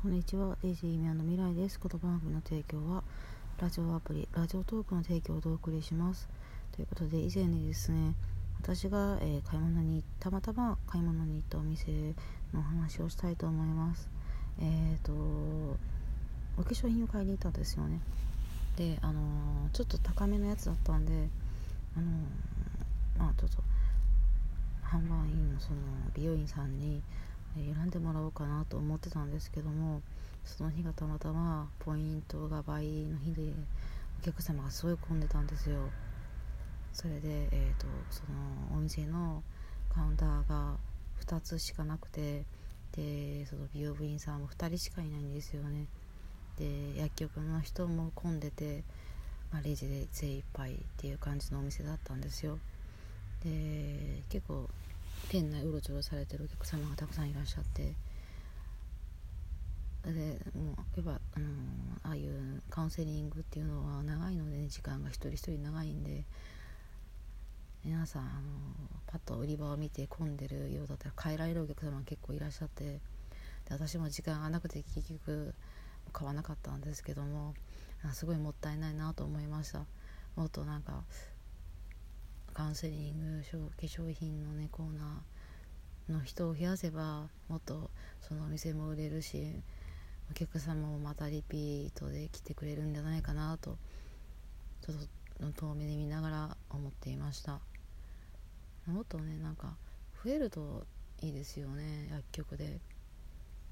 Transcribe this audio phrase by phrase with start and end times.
[0.00, 1.80] こんにちは、デイジーイミアの未来です。
[1.80, 3.02] この番組の提供は、
[3.60, 6.28] ラジオアプリ、ラジオトークの提供でお送りします。
[6.70, 8.14] ということで、以前にですね、
[8.62, 12.14] 私が、えー、買い物に、たまたま買い物に行ったお店
[12.54, 14.08] の話をしたいと思います。
[14.60, 15.12] えっ、ー、と、
[16.56, 18.00] お化粧品を買いに行ったんですよね。
[18.76, 21.28] で、あのー、ちょっと高めのやつだったんで、
[21.96, 22.06] あの
[23.18, 23.64] まあちょっと、
[24.80, 25.78] 販売員のその
[26.14, 27.02] 美容院さんに、
[27.74, 30.02] 選んでもらおうかなと思ってたんですけども
[30.44, 33.52] その日がたまたまポイントが倍の日で
[34.20, 35.76] お客様がすごい混んでたんですよ。
[36.92, 38.22] それで、えーと、そ
[38.72, 39.42] のお店の
[39.88, 40.76] カウンターが
[41.24, 42.44] 2つしかなくて
[42.92, 45.86] でその美容部員さんも2人しかいないんですよね。
[46.58, 48.82] で薬局の人も混んでて、
[49.52, 52.58] まあ、レジで精一杯っていう感じのお店だったんですよ。
[53.44, 54.68] で結構
[55.28, 57.94] 店内うろちょろされてるお客様がたくさんいらっしゃって
[60.04, 61.50] でもうやっぱ、あのー、
[62.04, 66.24] ああいうカウンセリングっていうのは長いので、ね、時間が一人一人長いんで
[67.84, 73.00] 皆さん、あのー、パッと売り場を見て混んでるようだったら帰られるお客様が結構いらっしゃってで
[73.70, 75.54] 私も時間がなくて結局
[76.12, 77.54] 買わなかったんですけども
[78.12, 79.84] すごいもったいないなと思いました。
[80.36, 81.02] もっとなんか
[82.58, 87.88] カウンセリング化粧品のねコーナーの人を増やせばもっと
[88.20, 89.52] そのお店も売れるし
[90.28, 93.76] お客様もまたリピートで来てくれるんじゃないかなと
[94.84, 94.96] ちょっ
[95.52, 97.60] と遠目で見ながら思っていました
[98.88, 99.76] もっとねなんか
[100.24, 100.84] 増えると
[101.22, 102.80] いいですよね薬局で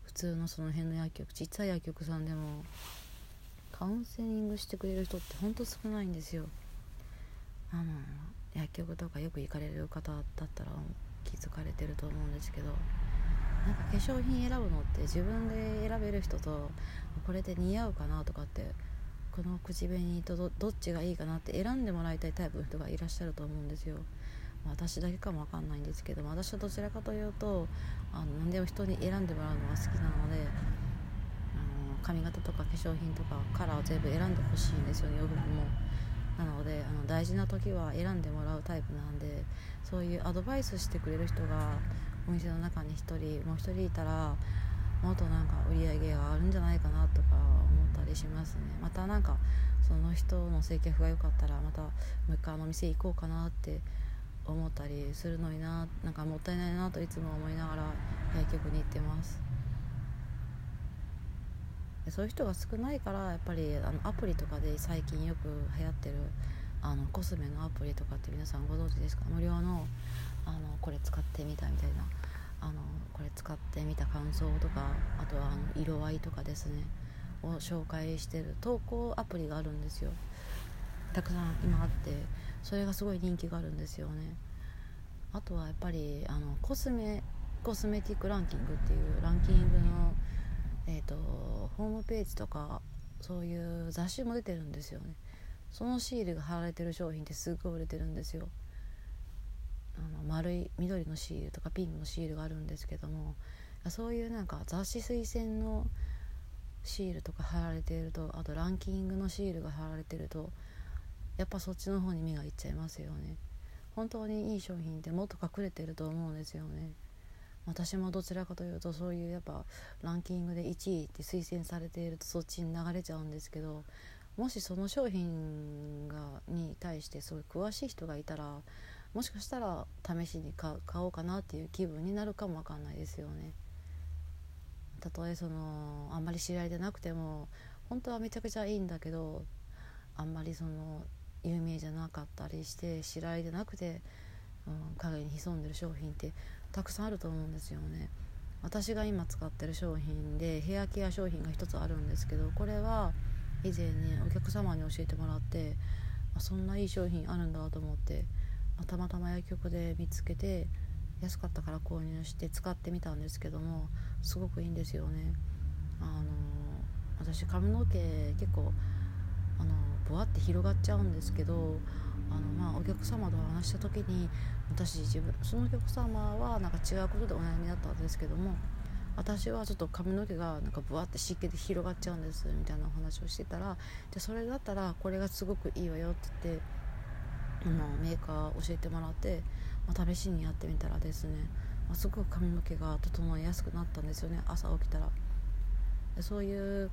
[0.05, 2.63] 普通のその辺の薬局ちっちゃい薬局さんでも
[3.73, 6.45] カウンセリングしてくれる人ってほんと少ないんですよ
[7.73, 7.85] あの
[8.77, 10.23] 局とかよく行かれる方だっ
[10.55, 10.71] たら
[11.25, 12.69] 気づかれてると思うんですけど
[13.67, 16.71] なんか化粧品選ぶのって自分で選べる人と
[17.27, 18.63] これで似合うかなとかって
[19.33, 23.97] この口紅とどっちがいいかなって選んでもらいたいタイプの人がいらっしゃると思うんですよ。
[24.69, 27.69] 私だけかもわかんないんですけど私はどちらかというと
[28.13, 30.43] あの何でも人に選んでもらうのが好きなので
[31.55, 35.63] あの髪型とか化粧品とかカラーを全部選んでほしいんですよね洋服も。
[36.39, 39.43] なのであの大事な時は選んでもらうタイプなんで
[39.83, 41.79] そういうアドバイスしてくれる人が
[42.29, 44.35] お店の中に1人もう1人いたら
[45.03, 48.61] もっとなんか売り上げがあるんじゃないかなとか思ったりしますね。
[48.81, 49.37] またなんか
[49.87, 51.91] その人の接客が良かったらまたも
[52.31, 53.81] う一回あの店行こうかなって
[54.45, 57.83] 思ったりするのにななんかもったいないなといつも思いながら
[58.35, 59.46] 薬局に行ってます。
[62.11, 66.15] そういう人が少ないからやっぱりあのアプリとかで最近よく流行ってる
[66.83, 69.25] あのコスメのアプリとかって皆さんご存知ですか？
[69.29, 69.87] 無料の
[70.45, 72.05] あのこれ使ってみたみたいな
[72.61, 72.75] あの
[73.13, 74.83] これ使ってみた感想とか
[75.21, 76.85] あとはあの色合いとかですね
[77.43, 80.13] を紹介してる投稿アプリがあるんですよ。
[81.13, 82.13] たくさん今あって
[82.63, 84.35] それがすごい人気があるんですよね。
[85.33, 87.23] あとはやっぱりあのコスメ
[87.63, 90.15] コスメティックランキングっていうランキングの
[90.87, 91.17] えーと、
[91.77, 92.81] ホームページとか
[93.21, 95.15] そういう雑誌も出てるんですよね。
[95.73, 98.49] そのシールが貼られてる商品ってすっごい売れてるんですよ。
[99.99, 103.35] あの丸い緑のシールとかピンクのシールがあるんですけども
[103.89, 105.87] そういうなんか雑誌推薦の
[106.85, 110.51] シールとか貼られてるとあとランキングのシールが貼られてると
[111.37, 113.37] やっぱそっちの方に目がいっちゃいますよね。
[113.95, 116.93] 本当にいい商品ってもっと隠れてると思うんですよね。
[117.67, 119.65] 私もどちらかというとそういうやっぱ
[120.03, 123.85] ランキングで1位って推薦されているとそっちに流れちゃうんですけど
[124.37, 128.61] もしその商品がに対してすごい詳しい人がいたら
[129.15, 133.53] もしかしたら試しに買おうかなっていう気分になるかもわかんないですよね。
[135.01, 137.49] たとえそのあんまり知り合いでなくても
[137.89, 139.45] 本当はめちゃくちゃいいんだけど
[140.17, 141.03] あんまりその
[141.45, 144.01] 有名じゃなかったりして知り合いでなくて、
[144.67, 146.33] うん、影に潜んでる商品って
[146.77, 148.11] たくさんあると思うんですよね。
[148.63, 153.13] 私が今使ってる商品でヘアケア商品が一つあるんですけどこれは
[153.65, 155.75] 以前にお客様に教えてもらって
[156.37, 158.27] あそんないい商品あるんだと思って、
[158.77, 160.67] またまたま薬局で見つけて
[161.23, 163.89] 安かったから購入して使ってみたんですけども
[164.21, 165.33] すごくいいんですよね。
[165.99, 166.31] あの
[167.19, 168.71] 私髪の毛結構
[169.59, 169.73] あの
[170.11, 171.79] ぼわって広がっちゃうんですけど
[172.31, 174.29] あのまあお客様と話した時に
[174.71, 178.55] 私自分そのお客様はなんか違うことでお悩みだったんですけども
[179.17, 183.77] 私はちょっと髪の毛がなんかぶわって湿気で広がっちゃうんですみたいなお話をしてたら
[184.11, 186.63] じゃそれだったらこれがすごくいいわよって言って
[187.65, 189.43] あのメーカー教えてもらって、
[189.87, 191.31] まあ、試しにやってみたらですね、
[191.89, 195.09] まあ、すごく髪の毛が整いやすくなったんですよね朝起きたら。
[196.21, 196.91] そういう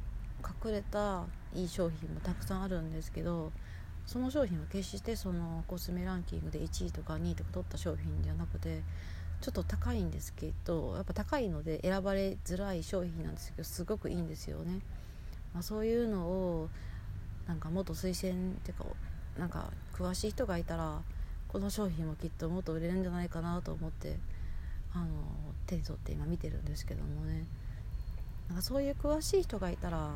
[0.65, 3.51] 隠れたいい商品もたくさんあるんですけど
[4.06, 8.82] その商品は決してそのコスメランキングで1位とか2位とか取った商品じゃなくて
[9.42, 14.80] ちょっと高いんですけどやっぱ高いので選ばれづらい商品なんですけどすごくいいんですよね。
[15.54, 16.70] まあ、そういうのを
[17.48, 18.86] なんかもっと推薦っていうか
[19.38, 21.02] なんか詳しい人がいたら
[21.48, 24.18] この商品もきっともっと売れるんじゃないかなと思って
[24.94, 25.06] あの
[25.68, 27.46] 手に取って今見てるんですけどもね
[28.48, 30.12] なんかそういう詳しい人がいたら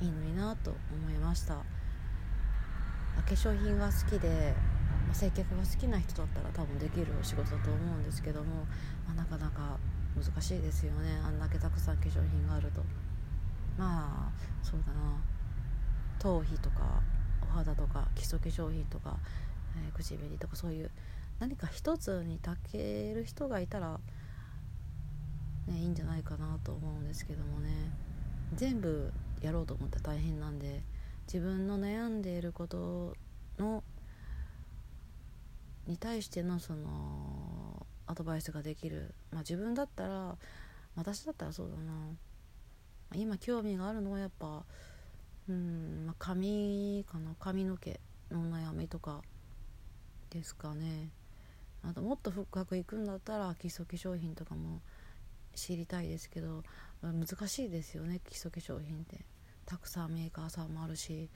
[0.00, 1.58] いいのになと思いました
[3.22, 4.54] 化粧品が好きで、
[5.06, 8.64] まあ、接客が好きな人だったら多分できる仕事だと思うんですけども、
[9.06, 9.78] まあ、なかなか
[10.16, 11.20] 難しいですよね。
[11.24, 12.82] あんだけたくさん化粧品があると。
[13.76, 15.20] まあそうだな。
[16.18, 17.02] 頭皮とか
[17.42, 19.16] お肌とか基礎化粧品とか、
[19.76, 20.90] えー、口紅とかそういう
[21.40, 23.98] 何か一つにたける人がいたら、
[25.66, 27.70] ね、いいんじゃないかなと思うんですけどもね。
[28.54, 30.82] 全部やろうと思ったら大変なんで。
[31.26, 33.14] 自分の悩んでいること
[33.58, 33.82] の
[35.86, 40.36] に対してのそのアドバイスができる、まあ、自分だったら
[40.96, 41.92] 私だったらそうだな。
[43.14, 44.64] 今興味があるのはやっぱ
[45.48, 47.34] うん、まあ、髪かな。
[47.38, 48.00] 髪の毛
[48.30, 49.22] の悩みとか。
[50.30, 51.10] ですかね。
[51.84, 54.80] あともっと深くいくんだったら基礎化粧品とかも
[55.54, 56.62] 知りたいですけど
[57.02, 59.20] 難しいですよね基礎化粧品って。
[59.64, 61.28] たくさんメーカーさんもあるし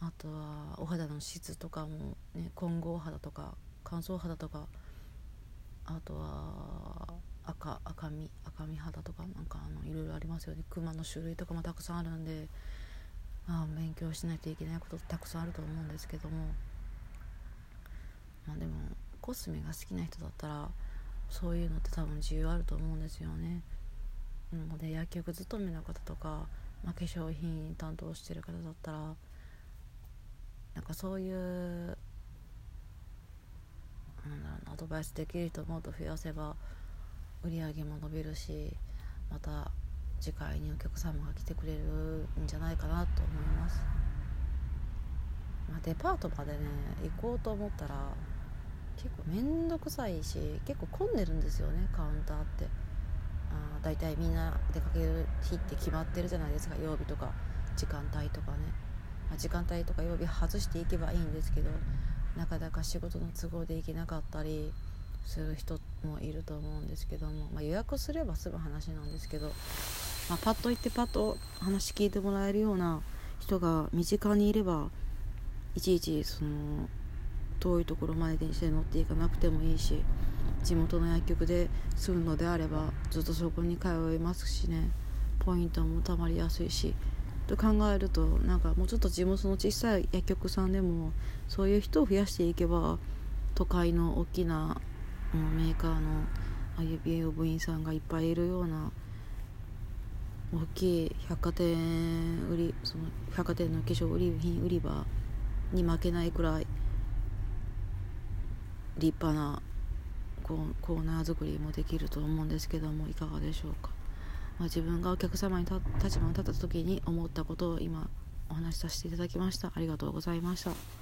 [0.00, 3.54] あとはお肌の質とかもね混合肌とか
[3.84, 4.66] 乾燥肌とか
[5.84, 7.14] あとは
[7.44, 12.48] 赤赤み赤み肌とかなんかあのいろいろありますよねクマの種類とかもたくさんあるんで、
[13.46, 16.46] まあ、勉強しないといけないことたくさんあると思うんですけども
[18.46, 18.72] まあでも
[19.20, 20.68] コスメが好きな人だったら
[21.30, 23.62] そういうのって多分自由あると思うんですよね。
[24.52, 26.46] なので薬局勤めの方とか、
[26.84, 28.98] まあ、化粧品担当してる方だったら
[30.74, 31.36] なんかそういう
[34.28, 36.56] なんだろうなアドバイスできる人もっと増やせば
[37.44, 38.72] 売り上げも伸びるし
[39.30, 39.70] また
[40.20, 41.78] 次回にお客様が来てくれる
[42.42, 43.80] んじゃないかなと思います、
[45.68, 46.58] まあ、デパートまでね
[47.02, 47.94] 行こうと思ったら
[48.96, 52.81] 結構面倒くさいし結構混んでるんですよねカウンターって。
[53.52, 56.76] あ大体みんな出かける日って決まってるじゃないですか。
[56.76, 57.30] 曜日とか
[57.76, 58.58] 時間帯とかね、
[59.28, 61.70] まあ、時間帯とか曜日外していけばいいんですけど
[62.36, 64.72] なかなか仕事の都合で行けなかったり
[65.26, 69.48] する人もいると思うんですけども、まあ、予約すれば済む話なんですけど、
[70.28, 73.00] まあ、パッと行ってパッと話聞いてもらえるような
[73.40, 74.88] 人が身近にいれば
[75.74, 76.88] いちいちその
[77.60, 80.02] 遠いところまで電車に乗っていかなくてもいいし
[80.62, 84.90] 地元の薬局で済むのであればずっとそこに通いますしね。
[85.40, 86.94] ポイントもたまりやすいし。
[87.46, 91.12] と考えるとなんかもうちょっと地元の小さい薬局さんでも
[91.48, 92.98] そういう人を増やしていけば
[93.54, 94.80] 都会の大きな、
[95.34, 96.22] うん、メーカーの
[97.04, 98.90] 美容部員さんがいっぱいいるような
[100.54, 101.74] 大きい百貨店
[102.48, 103.04] 売りその
[103.36, 105.04] 百貨店の化粧売り品売り場
[105.72, 106.66] に負けないくらい
[108.98, 109.62] 立派な
[110.42, 113.90] コーナー作りもできると思うんですけどもいかがでしょうか、
[114.58, 118.08] まあ、自分がお客様に立場に立った時に思ったことを今
[118.50, 119.72] お話しさせていただきました。
[119.74, 121.01] ありがとうございました。